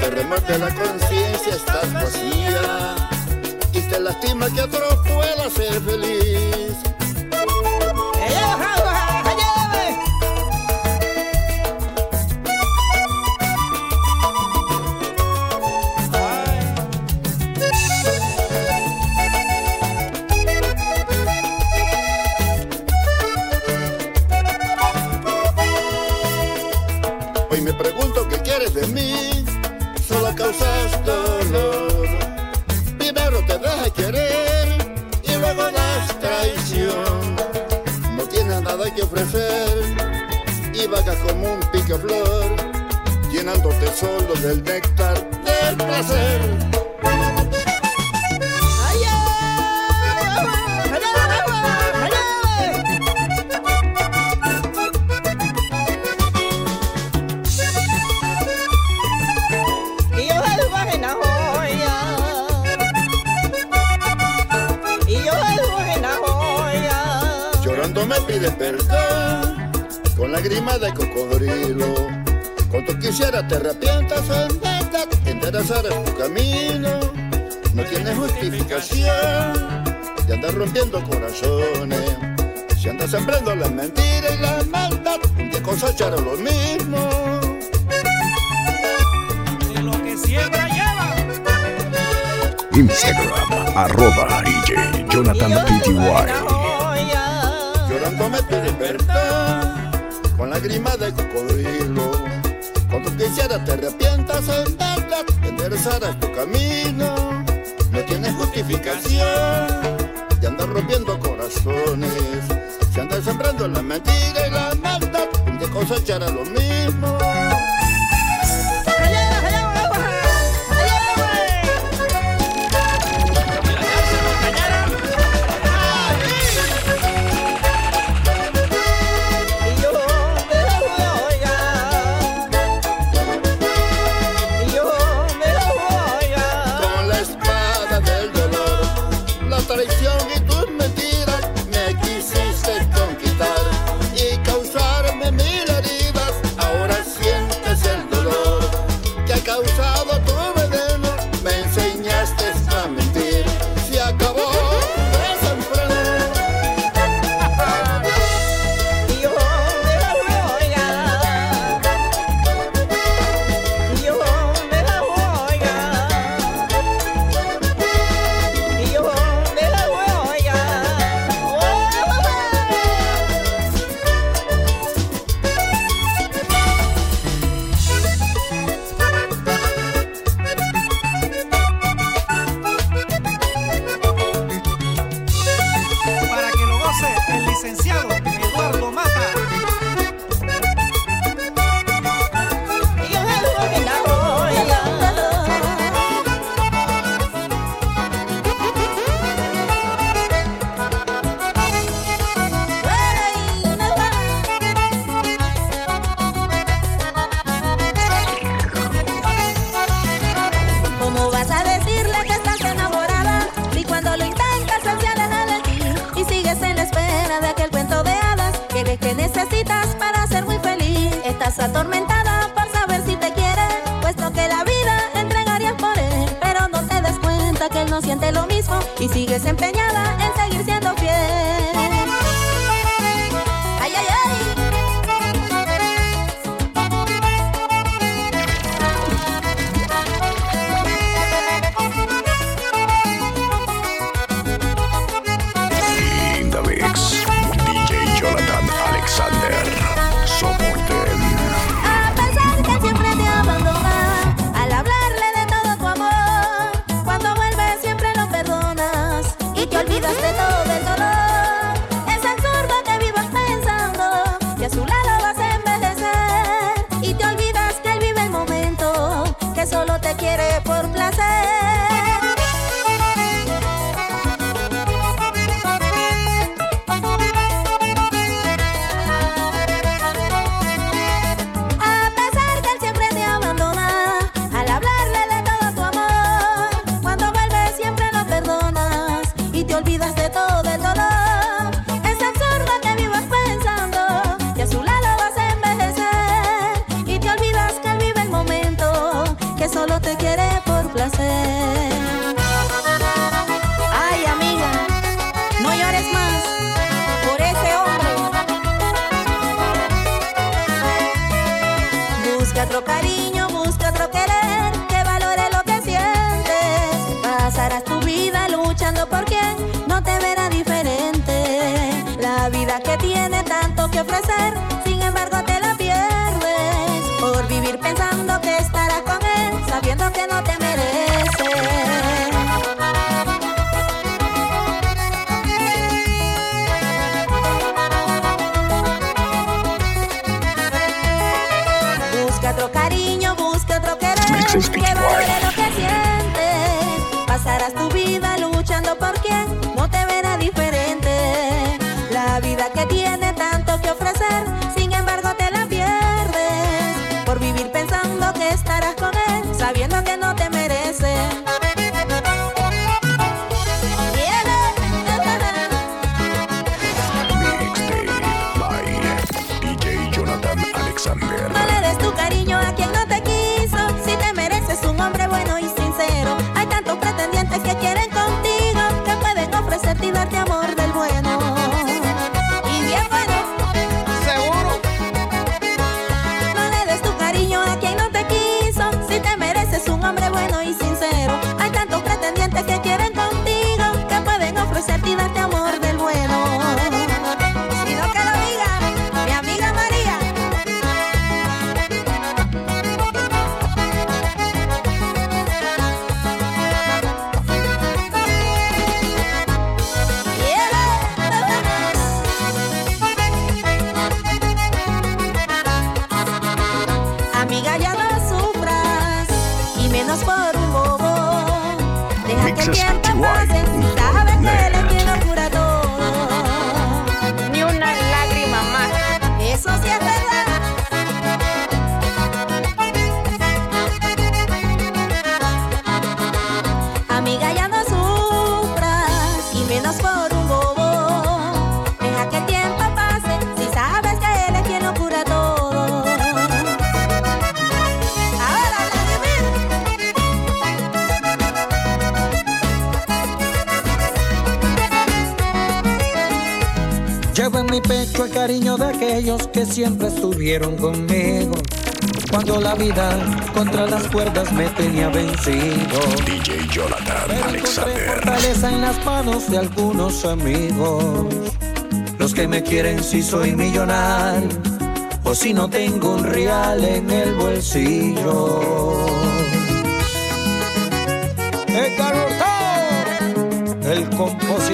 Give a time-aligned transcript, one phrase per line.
[0.00, 2.96] te remate la conciencia, estás vacía
[3.72, 6.89] y te lastima que otro pueda ser feliz.
[43.50, 46.79] Llenándote solo del néctar del placer.
[73.10, 76.88] Quisiera te arrepientas en verdad, enderezarás tu camino.
[77.74, 79.84] No tienes justificación
[80.28, 82.16] de andar rompiendo corazones.
[82.78, 87.10] Si andas sembrando la mentira y la maldad, día cosecharás lo mismo.
[89.74, 91.16] De lo que siembra lleva.
[92.72, 95.96] Instagram, arroba DJ Jonathan PTY.
[97.88, 99.80] Llorando me pides perdón
[100.40, 101.89] con lágrimas de cocodrilo.
[103.30, 107.44] Quisiera te arrepientas en verdad, enderezarás tu camino.
[107.92, 109.68] No tienes justificación
[110.40, 112.10] de andar rompiendo corazones.
[112.92, 117.18] Si andas sembrando la mentira y la maldad, un día cosecharás lo mismo.
[221.58, 223.66] atormentada por saber si te quiere,
[224.00, 228.00] puesto que la vida entregarías por él, pero no te das cuenta que él no
[228.00, 230.09] siente lo mismo y sigues empeñada
[324.84, 327.04] sin embargo te la pierdes.
[327.20, 331.30] Por vivir pensando que estarás con él, sabiendo que no te mereces.
[342.24, 344.99] Busca otro cariño, busca otro querer.
[422.60, 424.09] Access PTY.
[458.24, 461.54] el cariño de aquellos que siempre estuvieron conmigo.
[462.30, 463.18] Cuando la vida
[463.54, 466.00] contra las cuerdas me tenía vencido.
[466.26, 468.14] DJ Jonathan Pero Alexander.
[468.14, 471.26] fortaleza en las manos de algunos amigos.
[472.18, 474.48] Los que me quieren si soy millonario
[475.24, 479.06] o si no tengo un real en el bolsillo.
[483.90, 484.69] El compositor.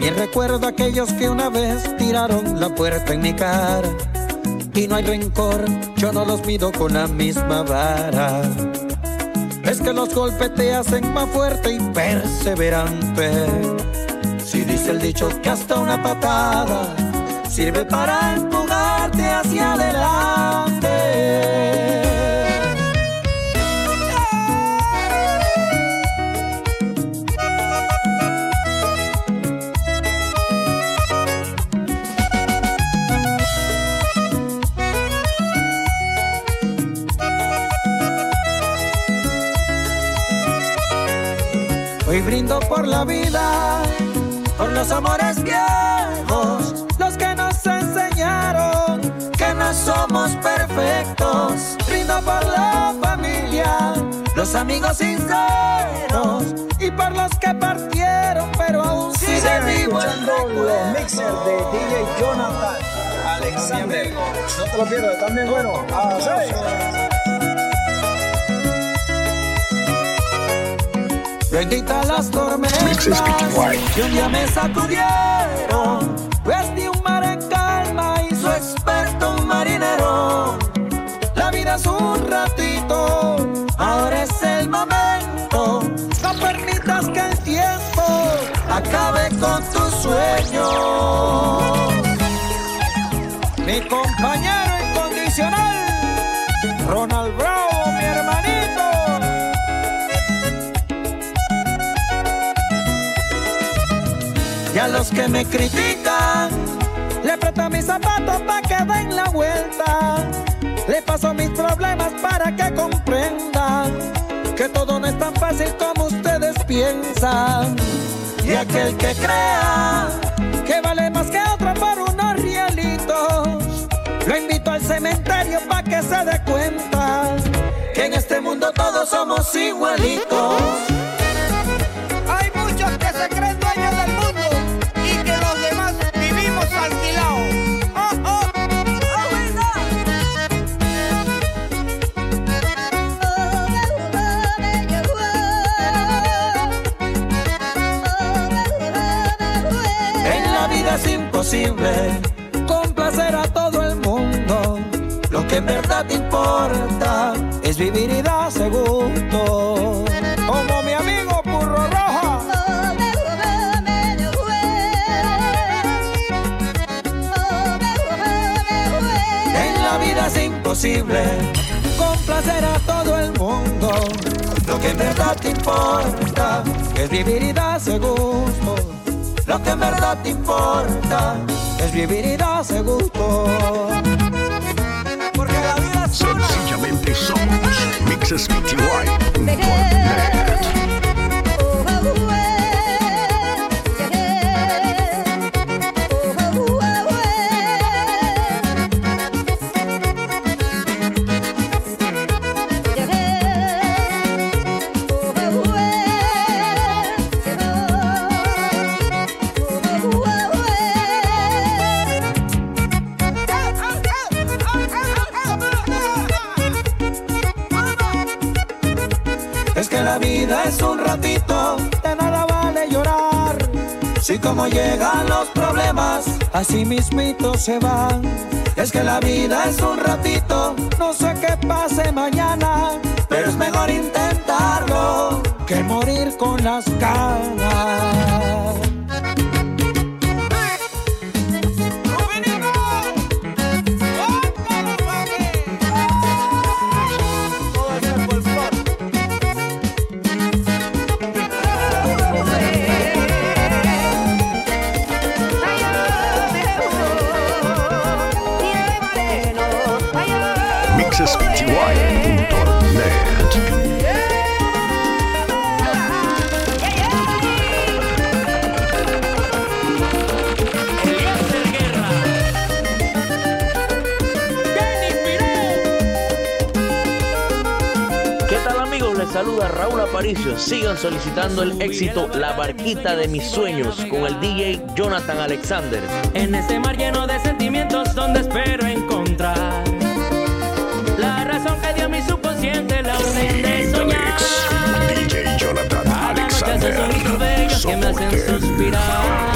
[0.00, 3.86] También recuerdo a aquellos que una vez tiraron la puerta en mi cara.
[4.72, 5.62] Y no hay rencor,
[5.98, 8.40] yo no los mido con la misma vara.
[9.62, 13.30] Es que los golpes te hacen más fuerte y perseverante.
[14.42, 16.96] Si dice el dicho que hasta una patada
[17.46, 20.09] sirve para empujarte hacia adelante
[42.12, 43.82] y brindo por la vida,
[44.58, 49.00] por los amores viejos, los que nos enseñaron
[49.36, 51.76] que no somos perfectos.
[51.86, 53.94] Brindo por la familia,
[54.34, 56.44] los amigos sinceros
[56.80, 60.04] y por los que partieron, pero aún siguen vivos.
[60.04, 62.76] los mixers de DJ Jonathan
[63.26, 64.14] Alexander.
[64.58, 65.86] No te lo pierdas, también bueno.
[65.92, 67.09] Ah,
[71.50, 73.22] Bendita las tormentas
[73.94, 76.16] que un día me sacudieron.
[76.44, 80.56] Vestí un mar en calma y su experto un marinero.
[81.34, 83.36] La vida es un ratito,
[83.78, 85.82] ahora es el momento.
[86.22, 88.04] No permitas que el tiempo
[88.70, 91.62] acabe con tus sueños.
[93.66, 95.76] Mi compañero incondicional,
[96.88, 97.59] Ronald Bravo,
[105.10, 106.50] que me critican,
[107.24, 110.16] le presto mis zapatos para que den la vuelta.
[110.88, 113.92] Le paso mis problemas para que comprendan
[114.56, 117.76] que todo no es tan fácil como ustedes piensan.
[118.44, 120.08] Y aquel que crea
[120.66, 123.88] que vale más que otro por unos rielitos,
[124.26, 127.36] lo invito al cementerio para que se dé cuenta
[127.94, 131.19] que en este mundo todos somos igualitos.
[151.52, 152.20] Imposible
[152.66, 154.78] complacer a todo el mundo.
[155.30, 160.04] Lo que en verdad importa es vivir y darse gusto.
[160.46, 162.40] Como mi amigo Purro Roja.
[169.54, 171.22] En la vida es imposible
[171.98, 173.90] complacer a todo el mundo.
[174.68, 176.62] Lo que en verdad te importa
[176.94, 178.89] es vivir y darse gusto.
[179.50, 181.36] Lo que en verdad te importa
[181.80, 183.48] es vivir y darse gusto.
[185.34, 186.46] Porque la vida es una.
[186.46, 187.76] Sencillamente somos
[188.06, 189.58] mixespty.net.
[189.58, 189.90] Es
[224.30, 228.22] Si como llegan los problemas, así mismito se van.
[228.76, 232.92] Es que la vida es un ratito, no sé qué pase mañana,
[233.28, 238.89] pero es mejor intentarlo que morir con las ganas.
[280.60, 286.02] Sigan solicitando el éxito La Barquita de mis sueños con el DJ Jonathan Alexander.
[286.34, 289.82] En este mar lleno de sentimientos donde espero encontrar
[291.18, 294.36] la razón que dio mi subconsciente la orden de soñar.
[295.14, 297.08] DJ Jonathan Alexander.
[297.82, 299.49] que me hacen suspirar.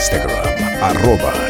[0.00, 1.49] Instagram, arroba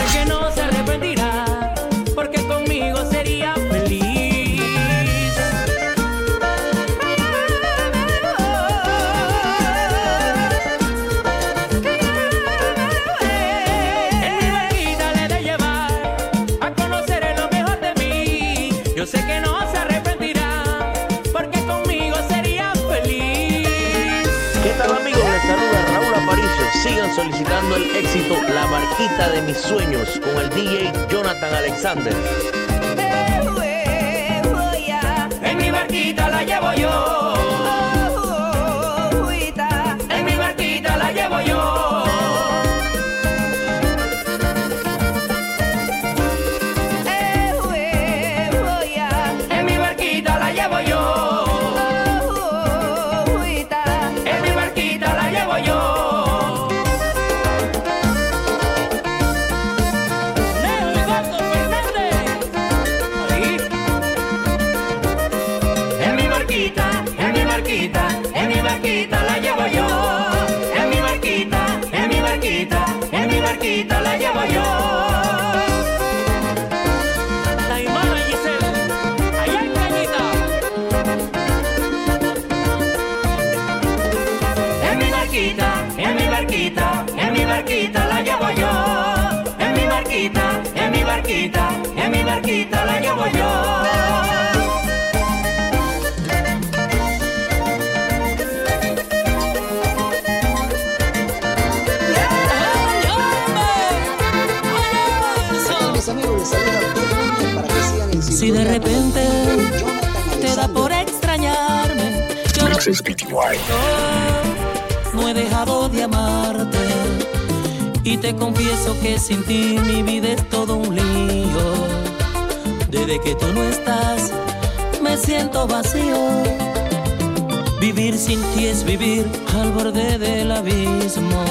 [27.81, 32.13] El éxito La Barquita de mis sueños con el DJ Jonathan Alexander.
[35.41, 37.80] En mi barquita la llevo yo.
[91.41, 93.81] Barquita, en mi barquita la llevo yo.
[108.21, 109.21] Si de repente
[110.41, 112.75] te da por extrañarme, yo no,
[115.13, 116.90] no he dejado de amarte.
[118.11, 121.63] Y te confieso que sin ti mi vida es todo un lío.
[122.89, 124.33] Desde que tú no estás,
[125.01, 126.17] me siento vacío.
[127.79, 129.25] Vivir sin ti es vivir
[129.57, 131.41] al borde del abismo.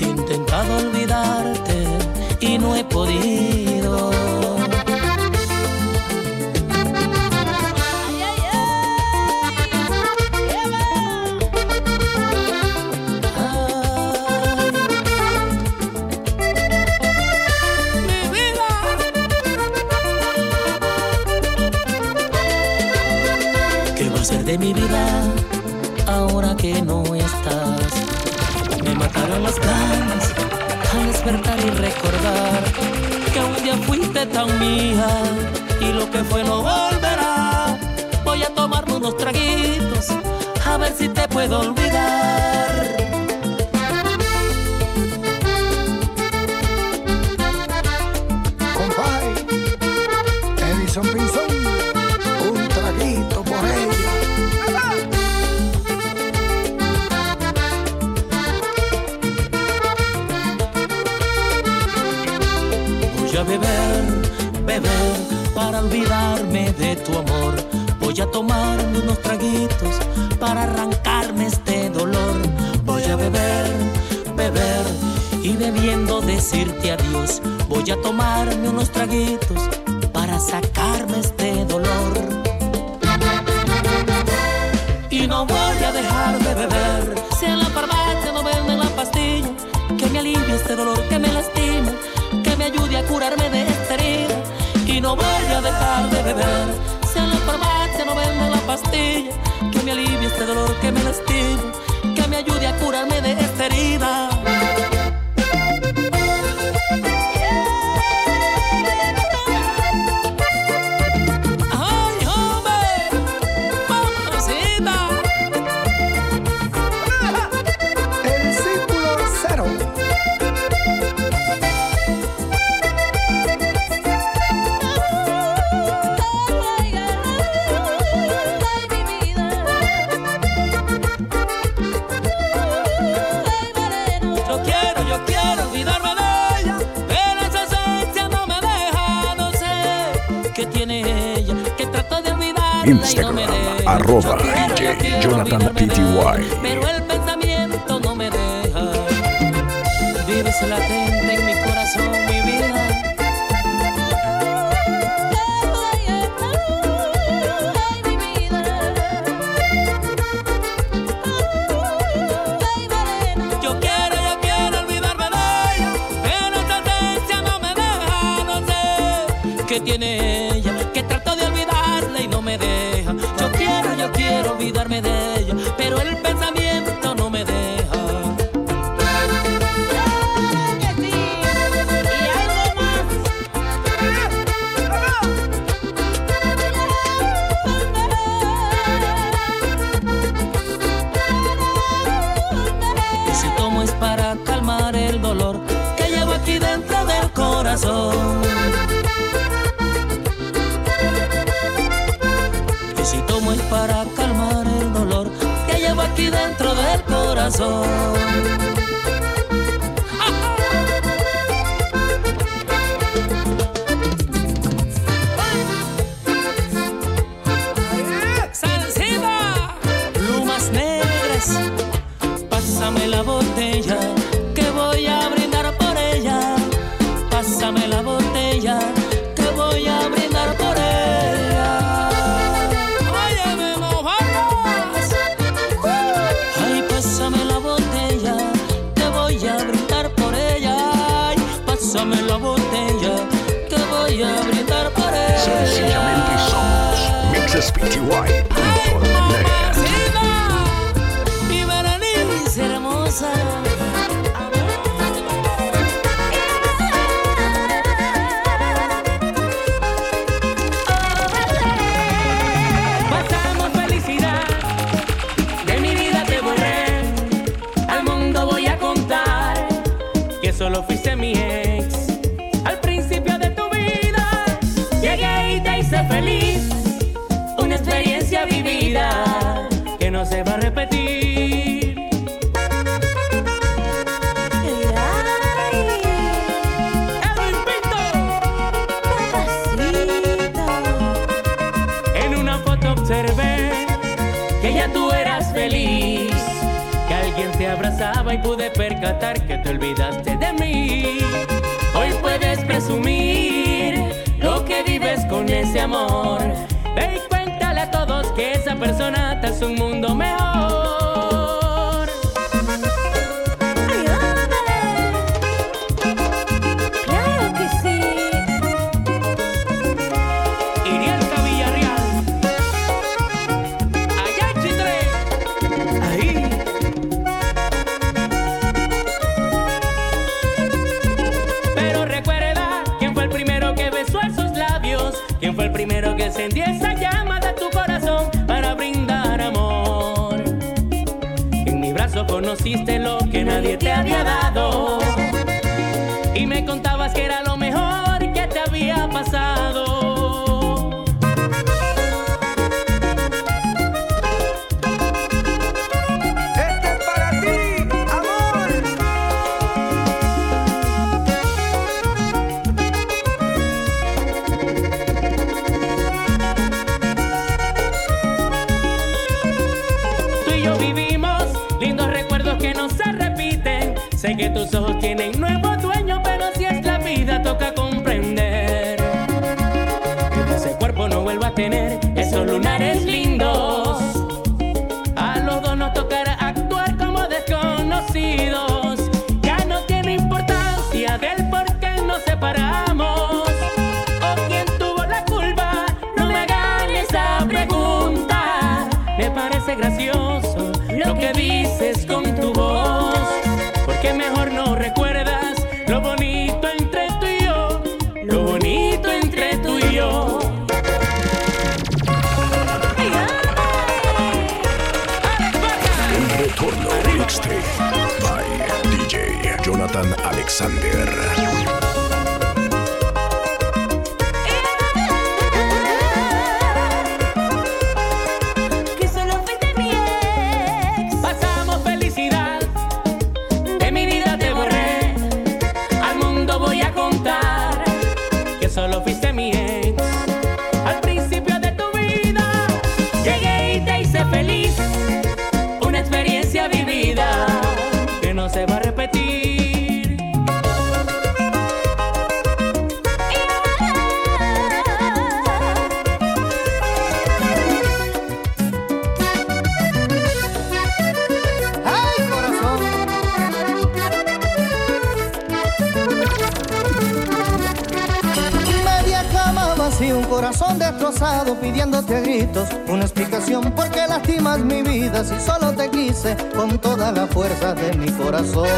[0.00, 1.84] He intentado olvidarte
[2.40, 4.45] y no he podido.
[24.58, 25.06] Mi vida
[26.06, 27.92] ahora que no estás?
[28.82, 30.32] Me mataron las ganas
[30.92, 32.64] al despertar y recordar
[33.32, 35.08] que un día fuiste tan mía
[35.80, 37.78] y lo que fue no volverá.
[38.24, 40.10] Voy a tomarme unos traguitos
[40.64, 42.96] a ver si te puedo olvidar.
[48.74, 49.34] Compay,
[50.70, 51.25] Edison
[65.96, 67.54] olvidarme de tu amor.
[68.00, 69.94] Voy a tomarme unos traguitos
[70.38, 72.36] para arrancarme este dolor.
[72.84, 73.66] Voy a beber,
[74.36, 74.84] beber
[75.42, 77.40] y bebiendo decirte adiós.
[77.68, 79.62] Voy a tomarme unos traguitos
[80.12, 82.12] para sacarme este dolor.
[85.10, 87.14] Y no voy a dejar de beber.
[87.38, 89.48] Si en la farmacia no venden la pastilla,
[89.98, 91.92] que me alivie este dolor que me lastima,
[92.44, 94.55] que me ayude a curarme de esta herida.
[94.96, 96.68] Y no voy a dejar de beber.
[97.12, 99.30] Si en la farmacia no venden la pastilla,
[99.70, 101.70] que me alivie este dolor que me lastima,
[102.14, 104.35] que me ayude a curarme de esta herida.
[143.96, 144.36] Arroba
[144.76, 146.58] DJ Jonathan PTY.
[146.62, 148.92] Pero el pensamiento no me deja.
[150.26, 150.95] Vives latente
[298.38, 301.18] pude percatar que te olvidaste de mí.
[301.94, 304.02] Hoy puedes presumir
[304.38, 306.40] lo que vives con ese amor.
[306.94, 310.45] Ve y cuéntale a todos que esa persona te hace un mundo mejor.
[342.66, 345.05] Conociste lo que nadie te había dado
[374.46, 378.96] que tus ojos tienen nuevo dueño, pero si es la vida toca comprender
[380.32, 383.98] que ese cuerpo no vuelva a tener esos lunares lindos.
[385.16, 389.00] A los dos nos tocará actuar como desconocidos.
[389.42, 393.48] Ya no tiene importancia del por qué nos separamos.
[394.28, 398.88] O quién tuvo la culpa, no me hagan esa pregunta.
[399.18, 400.72] Me parece gracioso
[401.04, 402.06] lo que dices
[420.48, 421.35] Alexander.
[471.44, 476.78] Pidiéndote a gritos una explicación por qué lastimas mi vida si solo te quise con
[476.78, 478.68] toda la fuerza de mi corazón.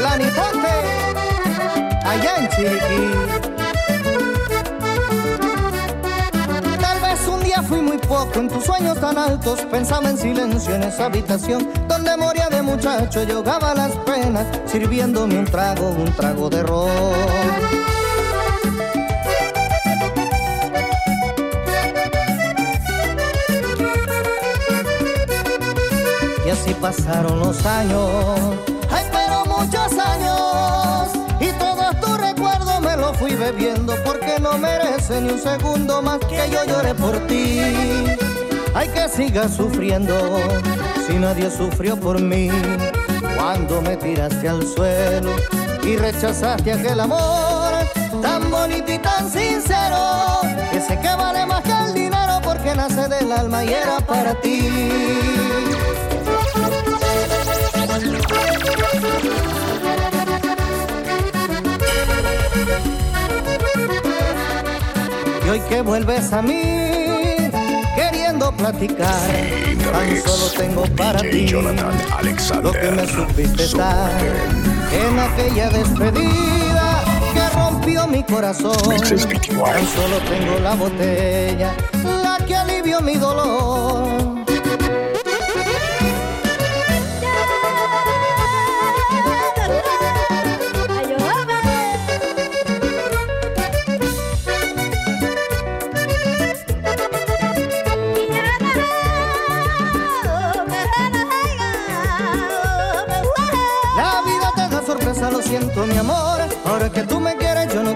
[0.00, 0.74] La Nipote,
[2.04, 3.54] allá en Chiriquí.
[7.68, 9.60] Fui muy poco en tus sueños tan altos.
[9.70, 13.22] Pensaba en silencio en esa habitación donde moría de muchacho.
[13.26, 17.93] y ahogaba las penas sirviéndome un trago, un trago de ron.
[26.64, 28.40] Así pasaron los años.
[28.90, 31.10] Ay, pero muchos años.
[31.38, 36.18] Y todo tu recuerdo me lo fui bebiendo porque no merece ni un segundo más
[36.20, 37.60] que yo llore por ti.
[38.74, 40.14] Hay que siga sufriendo
[41.06, 42.50] si nadie sufrió por mí.
[43.36, 45.32] Cuando me tiraste al suelo
[45.82, 47.72] y rechazaste aquel amor
[48.22, 50.40] tan bonito y tan sincero,
[50.72, 54.34] que sé que vale más que el dinero porque nace del alma y era para
[54.40, 55.73] ti.
[65.54, 66.62] Hoy que vuelves a mí,
[67.94, 69.30] queriendo platicar,
[69.92, 74.10] tan solo tengo para ti lo que me supiste dar
[74.92, 78.76] en aquella despedida que rompió mi corazón.
[78.98, 84.23] Tan solo tengo la botella, la que alivió mi dolor.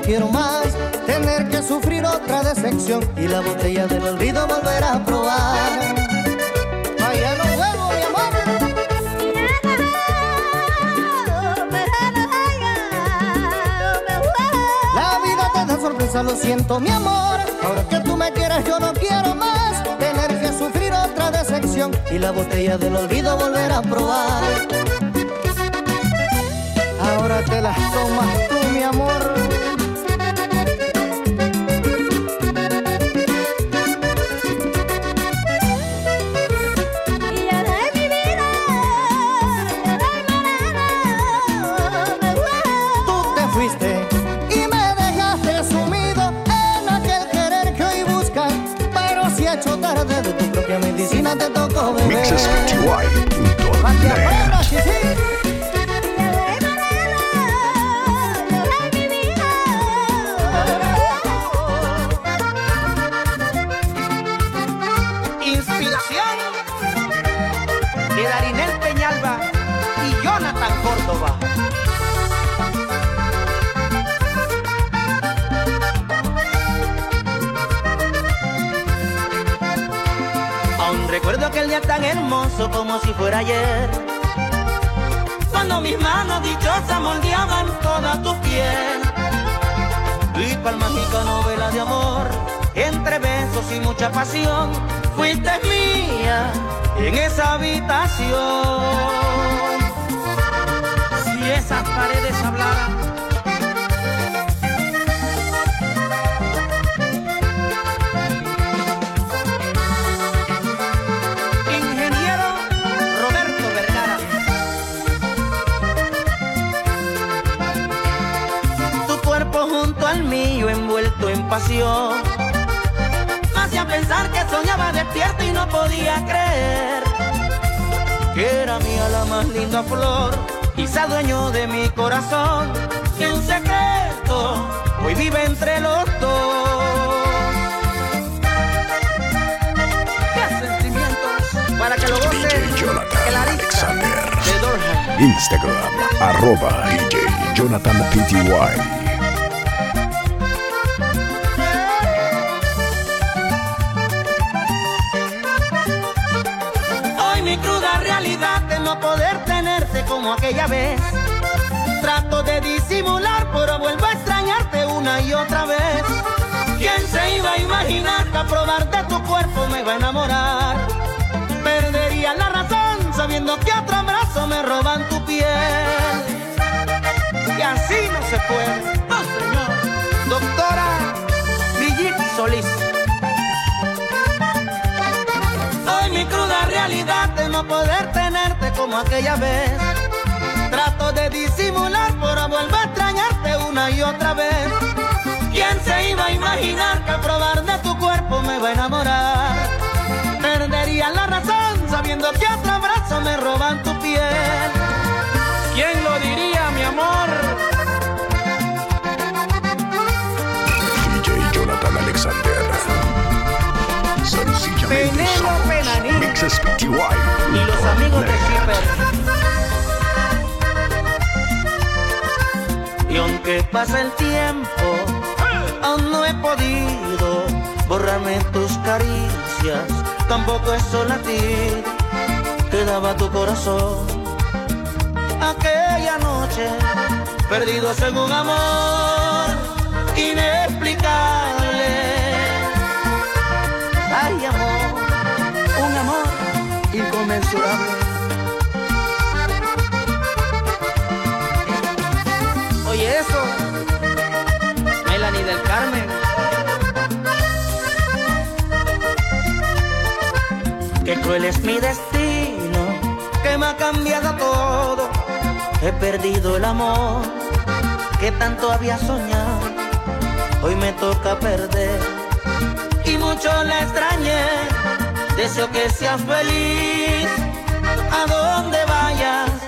[0.09, 0.65] Quiero más
[1.05, 5.95] tener que sufrir otra decepción y la botella del olvido volver a probar.
[6.99, 8.33] Vaya, no vuelvo, mi amor.
[14.95, 17.39] La vida te da sorpresa, lo siento mi amor.
[17.63, 22.19] Ahora que tú me quieres, yo no quiero más tener que sufrir otra decepción y
[22.19, 24.43] la botella del olvido volver a probar.
[26.99, 29.58] Ahora te las tomas tú, mi amor.
[51.95, 52.09] Te
[81.59, 83.91] aquel día tan hermoso como si fuera ayer.
[85.51, 89.01] Cuando mis manos dichosas moldeaban toda tu piel.
[90.37, 92.29] Y pa'l mágica novela de amor,
[92.77, 94.71] entre besos y mucha pasión,
[95.17, 96.53] fuiste mía
[96.99, 98.29] en esa habitación.
[101.25, 103.08] Si esas paredes hablaran,
[120.09, 122.23] al mío envuelto en pasión.
[123.55, 127.03] Me hacía pensar que soñaba despierto y no podía creer
[128.35, 130.35] que era mía la más linda flor
[130.77, 132.73] y se adueñó de mi corazón.
[133.19, 134.67] Y un secreto
[135.05, 137.15] hoy vive entre los dos.
[140.35, 141.79] ¡Qué sentimientos!
[141.79, 142.69] Para que lo goce de
[144.61, 145.21] Durham.
[145.21, 145.77] Instagram,
[146.21, 147.21] arroba DJ
[147.55, 148.98] Jonathan PTY.
[160.09, 161.01] Como aquella vez.
[162.01, 166.03] Trato de disimular, pero vuelvo a extrañarte una y otra vez.
[166.79, 170.77] ¿Quién se iba a imaginar que a probar de tu cuerpo me iba a enamorar?
[171.63, 175.47] Perdería la razón sabiendo que otro abrazo me roban tu piel.
[177.59, 178.97] Y así no se puede.
[179.09, 179.71] No, señor.
[180.29, 180.87] Doctora
[181.77, 182.67] Brigitte Solís.
[185.87, 188.28] Hoy mi cruda realidad de no poder tenerte
[188.79, 189.73] como aquella vez.
[190.71, 194.73] Trato de disimular, pero vuelvo a extrañarte una y otra vez.
[195.51, 199.57] ¿Quién se iba a imaginar que al probar de tu cuerpo me va a enamorar?
[200.41, 204.71] Perdería la razón sabiendo que otro abrazo me roban tu piel.
[205.75, 207.29] ¿Quién lo diría, mi amor?
[211.15, 212.63] DJ Jonathan Alexander.
[214.25, 215.25] Sencillamente
[216.49, 218.85] Y los amigos de Shipper.
[223.11, 224.97] Y aunque pasa el tiempo,
[225.83, 227.45] aún no he podido
[227.87, 229.85] borrarme tus caricias,
[230.27, 231.39] tampoco es solo a ti
[232.71, 234.07] que daba tu corazón.
[235.43, 236.71] Aquella noche,
[237.51, 239.51] perdidos en un amor
[240.17, 241.89] inexplicable.
[244.11, 244.88] Ay, amor
[247.29, 247.87] inconmensurable.
[252.89, 253.43] Oye, eso,
[255.07, 256.07] Melanie del Carmen.
[261.05, 262.81] Qué cruel es mi destino,
[263.43, 265.11] que me ha cambiado todo.
[265.83, 267.23] He perdido el amor
[268.21, 269.61] que tanto había soñado.
[270.63, 272.01] Hoy me toca perder
[273.05, 274.88] y mucho la extrañé.
[275.39, 277.31] Deseo que seas feliz
[278.11, 279.68] a donde vayas.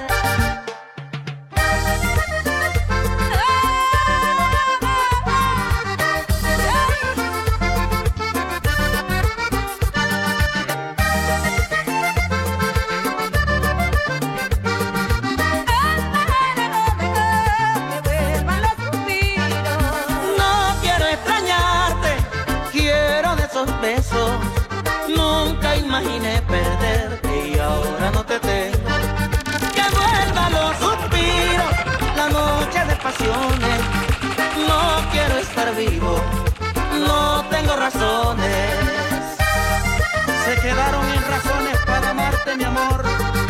[35.88, 38.70] No tengo razones.
[40.44, 43.49] Se quedaron en razones para amarte, mi amor.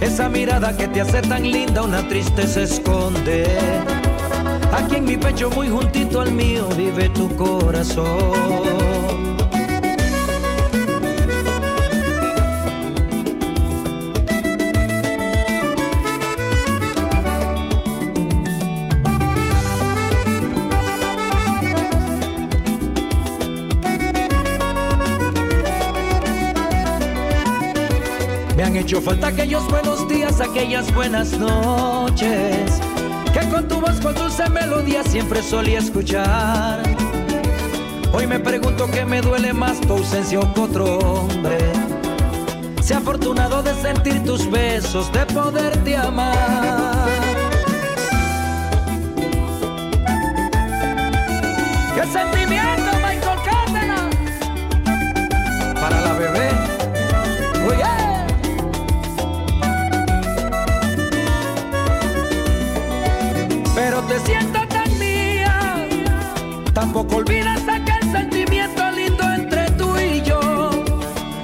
[0.00, 3.44] Esa mirada que te hace tan linda, una tristeza esconde.
[4.72, 9.27] Aquí en mi pecho, muy juntito al mío, vive tu corazón.
[28.68, 32.78] Han hecho falta aquellos buenos días, aquellas buenas noches,
[33.32, 36.82] que con tu voz con dulce melodía siempre solía escuchar.
[38.12, 41.56] Hoy me pregunto qué me duele más, tu ausencia o otro hombre.
[42.82, 47.08] Sé afortunado de sentir tus besos, de poderte amar.
[51.94, 54.14] ¡Qué sentimiento, Michael Cárdenas!
[55.80, 56.50] Para la bebé.
[57.66, 57.97] Oye.
[64.18, 65.86] Te siento tan mía.
[66.72, 70.70] Tampoco olvidas aquel sentimiento lindo entre tú y yo.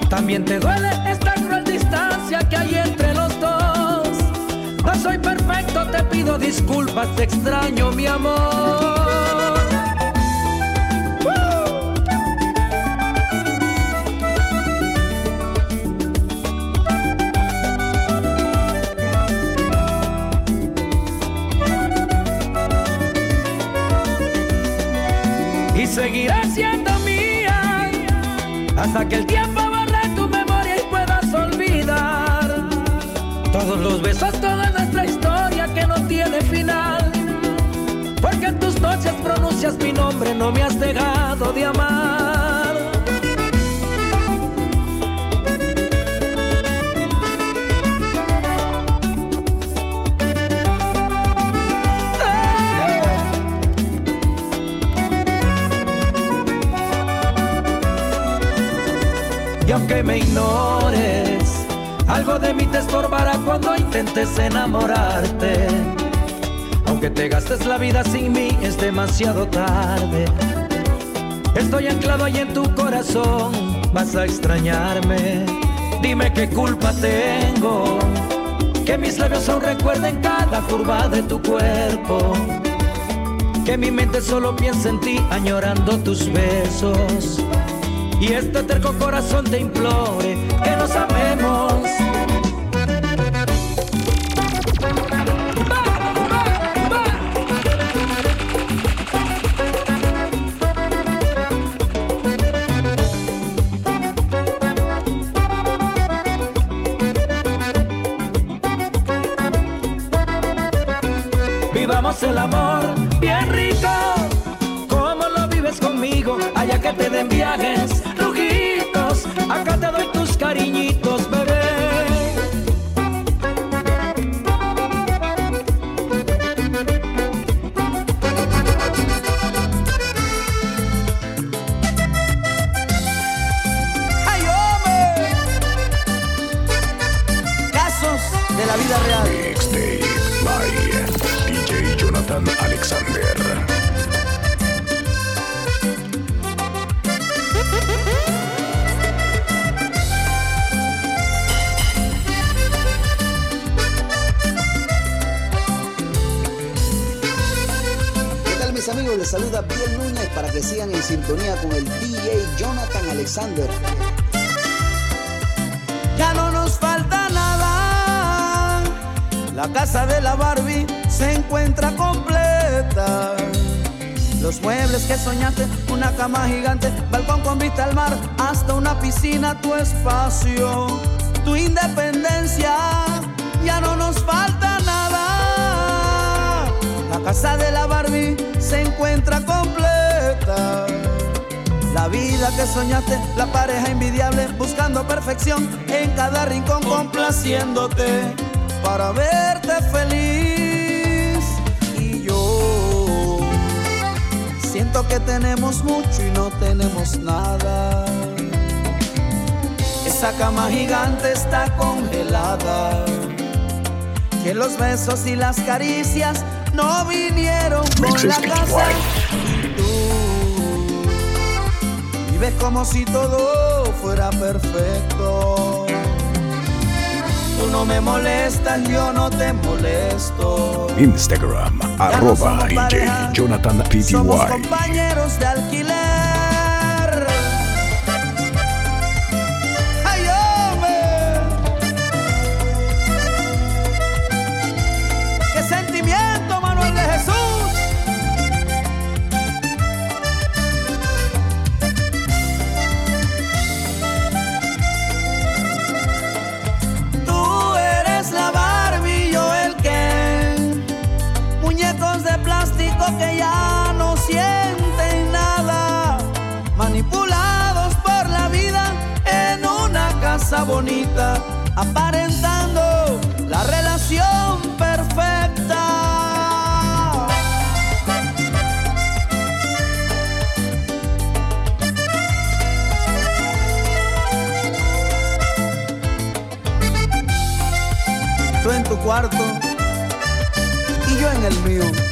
[0.08, 4.08] También te duele esta cruel distancia que hay entre los dos.
[4.84, 9.03] No soy perfecto, te pido disculpas, te extraño, mi amor.
[26.04, 27.90] Y seguirás siendo mía
[28.76, 32.64] hasta que el tiempo borre tu memoria y puedas olvidar
[33.80, 37.10] los besos toda nuestra historia que no tiene final.
[38.20, 42.63] Porque en tus noches pronuncias mi nombre, no me has dejado de amar.
[59.66, 61.66] Y aunque me ignores,
[62.06, 65.68] algo de mí te estorbará cuando intentes enamorarte.
[66.86, 70.26] Aunque te gastes la vida sin mí, es demasiado tarde.
[71.54, 73.52] Estoy anclado ahí en tu corazón,
[73.92, 75.46] vas a extrañarme.
[76.02, 77.98] Dime qué culpa tengo,
[78.84, 82.34] que mis labios aún recuerden cada curva de tu cuerpo.
[83.64, 87.40] Que mi mente solo piensa en ti, añorando tus besos.
[88.20, 91.74] Y este terco corazón te implore que nos amemos.
[111.74, 113.88] Vivamos el amor bien rico,
[114.88, 117.93] como lo vives conmigo, allá que te den viajes,
[119.84, 120.93] te doy tus cariñitos,
[161.14, 163.70] sintonía con el DJ Jonathan Alexander.
[166.18, 168.82] Ya no nos falta nada.
[169.54, 173.36] La casa de la Barbie se encuentra completa.
[174.40, 179.60] Los muebles que soñaste, una cama gigante, balcón con vista al mar, hasta una piscina,
[179.60, 181.00] tu espacio,
[181.44, 182.76] tu independencia.
[183.64, 186.66] Ya no nos falta nada.
[187.08, 191.03] La casa de la Barbie se encuentra completa.
[192.04, 198.04] La vida que soñaste, la pareja envidiable, buscando perfección en cada rincón, complaciéndote
[198.84, 201.42] para verte feliz.
[201.98, 203.38] Y yo
[204.70, 208.04] siento que tenemos mucho y no tenemos nada.
[210.04, 213.06] Esa cama gigante está congelada.
[214.42, 216.44] Que los besos y las caricias
[216.74, 218.88] no vinieron con la casa.
[222.44, 225.86] Vives como si todo fuera perfecto.
[227.58, 230.88] Tú no me molestas, yo no te molesto.
[230.98, 234.52] Instagram, arroba pareja, Jonathan Somos PTY.
[234.52, 236.13] compañeros de alquiler.
[270.62, 271.42] Bonita.
[271.74, 275.80] Aparentando la relación perfecta.
[288.62, 289.36] Tú en tu cuarto
[291.10, 292.03] y yo en el mío.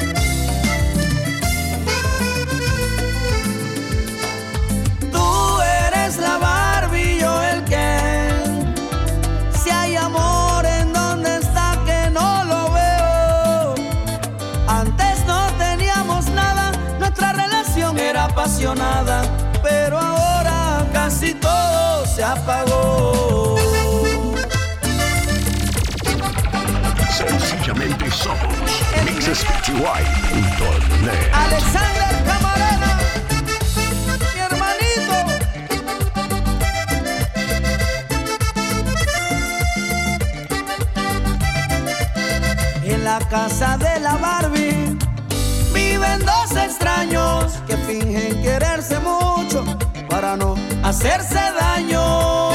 [22.33, 23.57] Apagó.
[27.11, 28.55] Sencillamente somos
[29.05, 29.83] mixespty.net.
[31.33, 32.91] Alexander Camarena,
[34.35, 35.17] mi hermanito.
[43.05, 44.97] la casa de la Barbie
[45.75, 49.22] viven dos extraños que fingen quererse mucho
[50.13, 52.53] para no hacerse daño.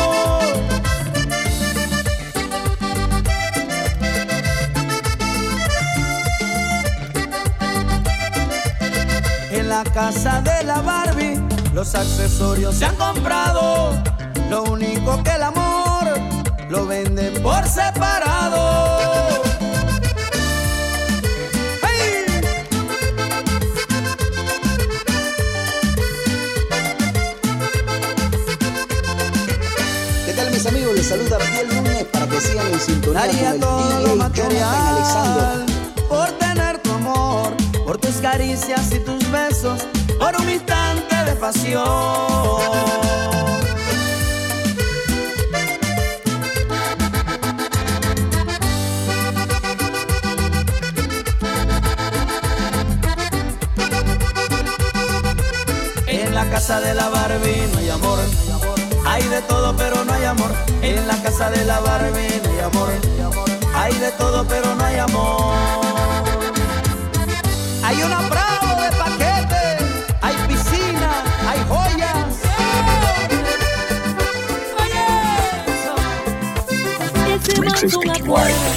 [9.49, 11.41] En la casa de la Barbie
[11.73, 13.91] los accesorios se han comprado.
[14.51, 16.05] Lo único que el amor
[16.69, 18.86] lo vende por separado.
[30.67, 30.95] Amigos?
[30.95, 34.87] Les saluda Piel Núñez para que sigan en sintonía con el todo lo DJ Jonathan
[34.87, 35.75] Alexander.
[36.09, 37.53] por tener tu amor,
[37.85, 39.81] por tus caricias y tus besos,
[40.19, 41.83] por un instante de pasión.
[56.07, 58.46] En la casa de la Barbie no hay amor.
[59.17, 60.51] Hay de todo pero no hay amor.
[60.83, 62.89] En la casa de la Barbie no hay amor.
[63.73, 65.55] Hay de todo pero no hay amor.
[67.83, 69.63] Hay una bravo de paquete.
[70.21, 71.09] Hay piscina,
[71.49, 72.27] hay joyas.
[77.95, 78.69] Un acuerdo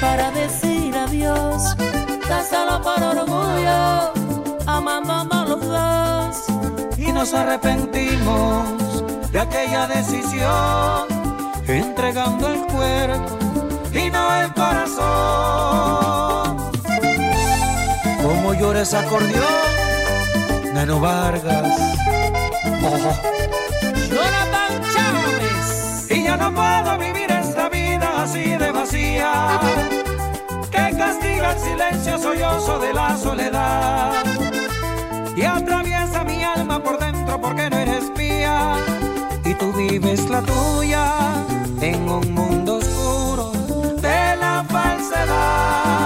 [0.00, 1.76] para decir adiós,
[2.26, 4.12] tan solo por orgullo,
[4.66, 6.96] amándonos los dos.
[6.96, 8.81] y nos arrepentimos
[9.32, 11.08] de aquella decisión,
[11.66, 13.38] entregando el cuerpo
[13.92, 15.02] y no el corazón.
[18.22, 19.44] Como llora ese acordeón,
[20.74, 21.78] Nano Vargas.
[22.84, 23.12] Ojo.
[24.10, 26.10] Jonathan Chávez.
[26.10, 29.58] Y ya no puedo vivir esta vida así de vacía,
[30.70, 34.12] que castiga el silencio sollozo de la soledad.
[35.34, 38.91] Y atraviesa mi alma por dentro porque no eres mía.
[39.72, 41.44] Tú vives la tuya
[41.80, 43.52] en un mundo oscuro
[44.02, 46.04] de la falsedad.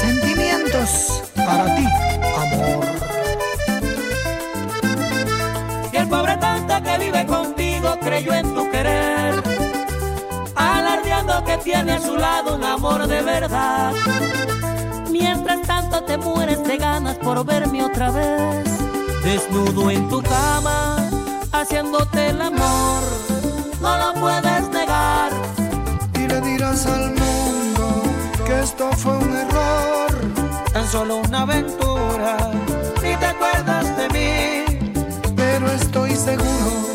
[0.00, 1.84] Sentimientos para ti,
[2.36, 2.84] amor.
[5.92, 9.42] Y el pobre tonto que vive contigo creyó en tu querer,
[10.54, 13.92] alardeando que tiene a su lado un amor de verdad.
[15.10, 18.89] Mientras tanto te mueres de ganas por verme otra vez,
[19.22, 20.96] desnudo en tu cama,
[21.52, 23.02] haciéndote el amor.
[23.80, 25.32] No lo puedes negar.
[26.14, 28.02] Y le dirás al mundo
[28.44, 30.10] que esto fue un error.
[30.72, 32.36] Tan solo una aventura,
[33.02, 34.92] ni te acuerdas de mí.
[35.36, 36.94] Pero estoy seguro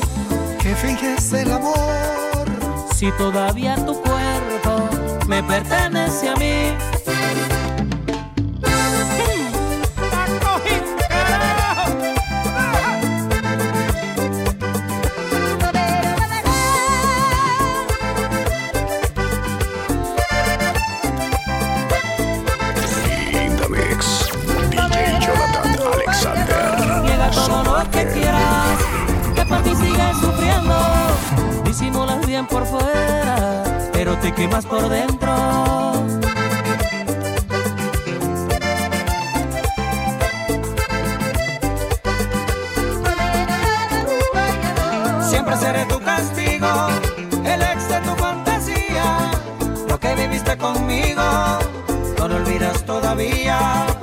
[0.62, 2.46] que finges el amor.
[2.96, 4.90] Si todavía tu cuerpo
[5.28, 6.95] me pertenece a mí.
[32.44, 33.64] Por fuera,
[33.94, 35.34] pero te quemas por dentro.
[45.30, 46.88] Siempre seré tu castigo,
[47.46, 49.32] el ex de tu fantasía.
[49.88, 51.24] Lo que viviste conmigo,
[52.20, 53.95] no lo olvidas todavía.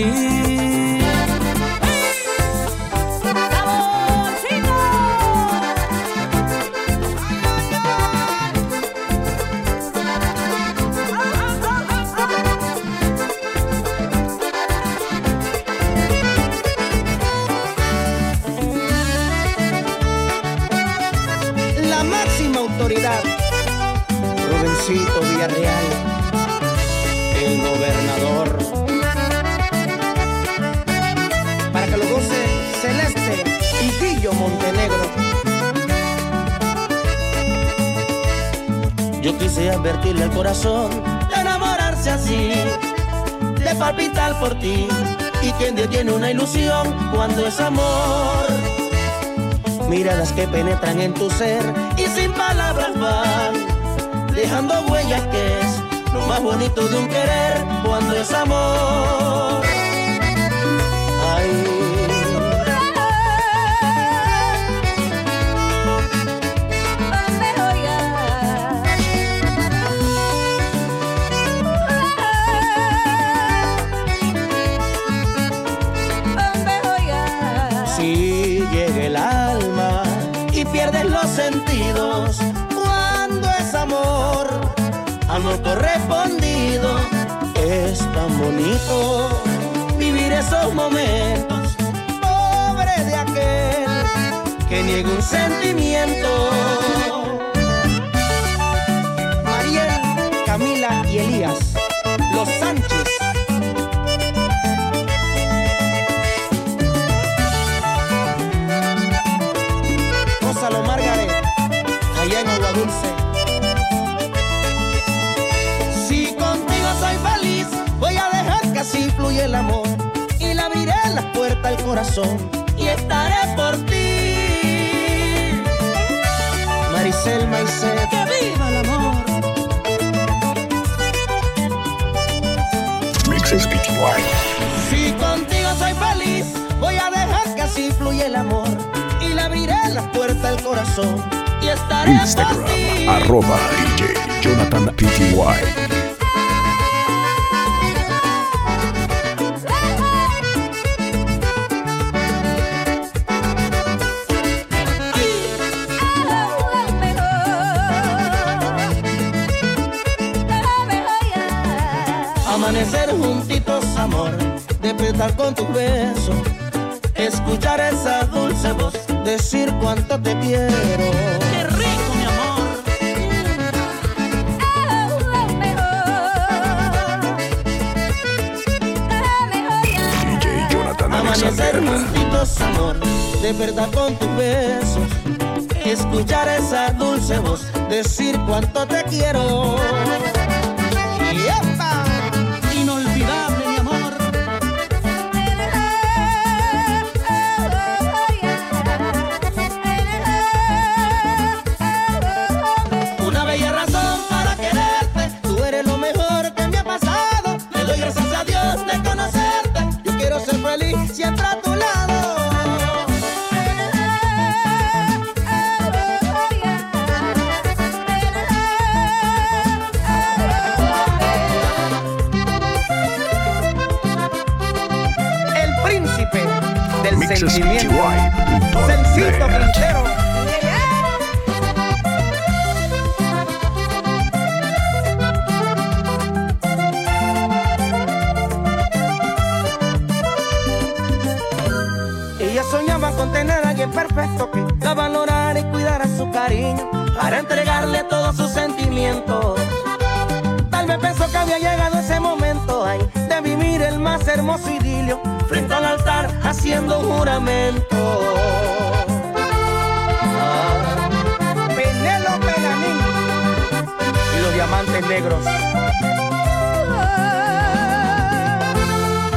[0.00, 0.43] い。
[47.34, 48.46] Ilusión cuando es amor.
[49.88, 51.62] Miradas que penetran en tu ser
[51.96, 58.16] y sin palabras van, dejando huellas que es lo más bonito de un querer cuando
[58.16, 59.83] es amor.
[85.64, 86.96] Correspondido.
[87.66, 89.42] Es tan bonito
[89.98, 91.76] vivir esos momentos,
[92.20, 93.86] pobre de aquel
[94.68, 96.50] que niega un sentimiento.
[99.44, 99.90] Mariel,
[100.44, 101.58] Camila y Elías,
[102.34, 102.83] los Sánchez.
[119.34, 119.88] Fluya el amor.
[120.38, 125.60] Y le abriré la puerta al corazón y estaré por ti.
[126.92, 129.14] Maricel Maicet, que viva el amor.
[133.28, 133.68] Mixes.
[134.90, 136.46] Si contigo soy feliz,
[136.80, 138.68] voy a dejar que así fluya el amor.
[139.20, 141.22] Y le abriré la puerta al corazón
[141.62, 143.06] y estaré por Instagram, ti.
[143.08, 143.58] arroba
[143.98, 146.03] DJ Jonathan PTY.
[162.84, 164.30] Amanecer juntitos, amor,
[164.82, 166.36] despertar con tus besos,
[167.14, 168.92] escuchar esa dulce voz,
[169.24, 171.10] decir cuánto te quiero.
[171.50, 172.84] Qué rico, mi amor.
[180.26, 183.00] DJ Jonathan Amanecer juntitos, amor,
[183.40, 185.08] despertar con tus besos,
[185.86, 189.78] escuchar esa dulce voz, decir cuánto te quiero.
[227.50, 227.94] Sentimiento.
[228.86, 230.04] Sencito Quintero.
[242.40, 247.38] Ella soñaba con tener a alguien perfecto que la valorara y cuidara su cariño para
[247.40, 249.60] entregarle todos sus sentimientos.
[250.70, 255.20] Tal vez pensó que había llegado ese momento ay, de vivir el más hermoso idilio
[255.48, 256.03] frente al altar
[256.44, 257.96] haciendo un juramento.
[260.40, 261.08] Ah,
[261.68, 262.52] Penélope
[264.36, 265.44] y los diamantes negros.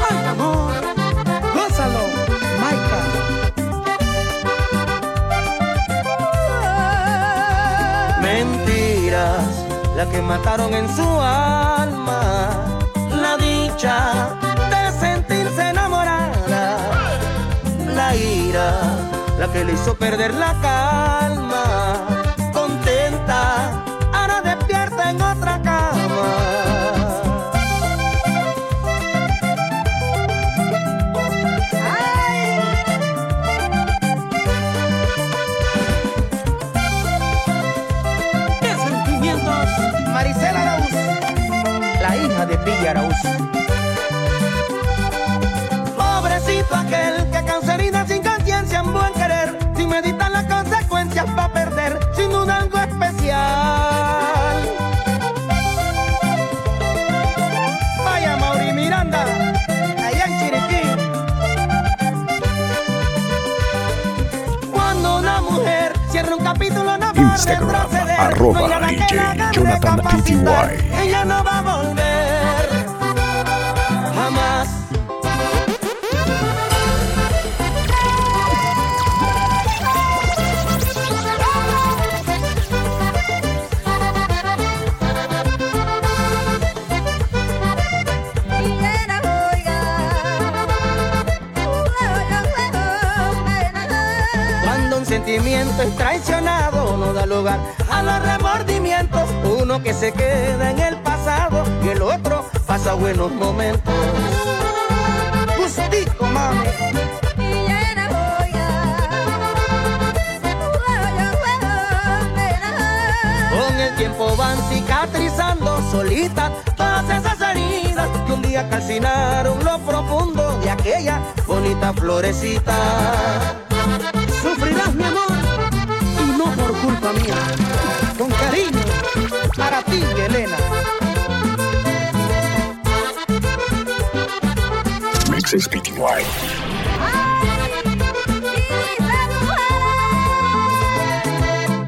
[0.09, 0.73] Ay, amor,
[1.55, 2.03] gózalo,
[2.61, 3.01] Maika.
[8.21, 12.49] Mentiras, la que mataron en su alma,
[13.21, 14.36] la dicha
[19.57, 21.06] que le hizo perder la calma,
[67.47, 67.89] Instagram,
[68.19, 69.13] arroba DJ
[69.53, 70.35] Jonathan PTY.
[71.01, 72.85] Ella no va a volver
[74.15, 74.67] jamás.
[94.65, 97.59] Cuando un sentimiento es traicionado no da lugar
[97.91, 99.29] a los remordimientos.
[99.61, 103.93] Uno que se queda en el pasado y el otro pasa buenos momentos.
[105.57, 106.67] Justico, mami.
[113.51, 120.59] Con el tiempo van cicatrizando solitas todas esas heridas que un día calcinaron lo profundo
[120.59, 123.66] de aquella bonita florecita.
[126.87, 127.35] Culpa mía.
[128.17, 128.85] Con cariño,
[129.57, 130.57] para ti, Elena.
[135.31, 136.19] Mixes PTY.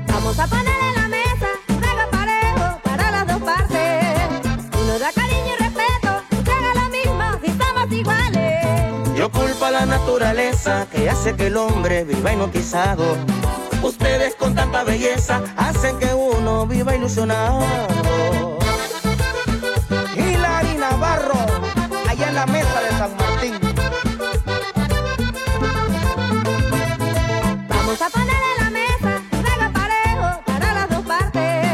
[0.07, 4.17] Vamos a poner en la mesa un trago parejo para las dos partes.
[4.81, 6.11] Uno da cariño y respeto,
[6.45, 9.17] se haga lo mismo si somos iguales.
[9.17, 13.17] Yo culpo a la naturaleza que hace que el hombre viva hipnotizado.
[13.81, 17.61] Ustedes con tanta belleza hacen que uno viva ilusionado.
[20.15, 21.39] Hilary Navarro,
[22.07, 23.59] allá en la mesa de San Martín.
[27.67, 31.65] Vamos a poner en la mesa un trago parejo para las dos partes.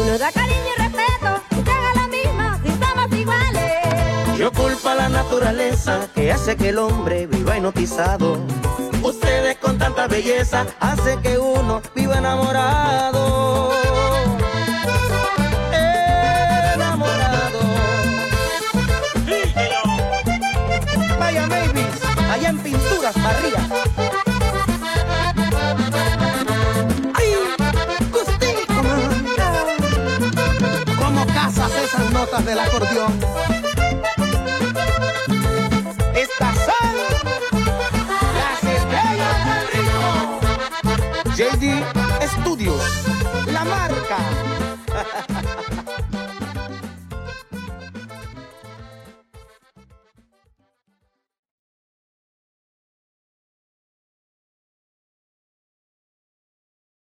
[0.00, 4.38] Uno da cariño y respeto, se haga lo mismo si somos iguales.
[4.38, 8.38] Yo culpo a la naturaleza que hace que el hombre viva hipnotizado.
[9.86, 13.70] Tanta belleza hacen que uno viva enamorado.
[16.74, 17.60] Enamorado.
[21.20, 21.86] Vaya Mavis,
[22.32, 23.68] allá en Pinturas Barría.
[27.14, 27.34] ¡Ay!
[28.10, 28.82] Gustico.
[30.98, 33.25] ¿Cómo casas esas notas del acordeón?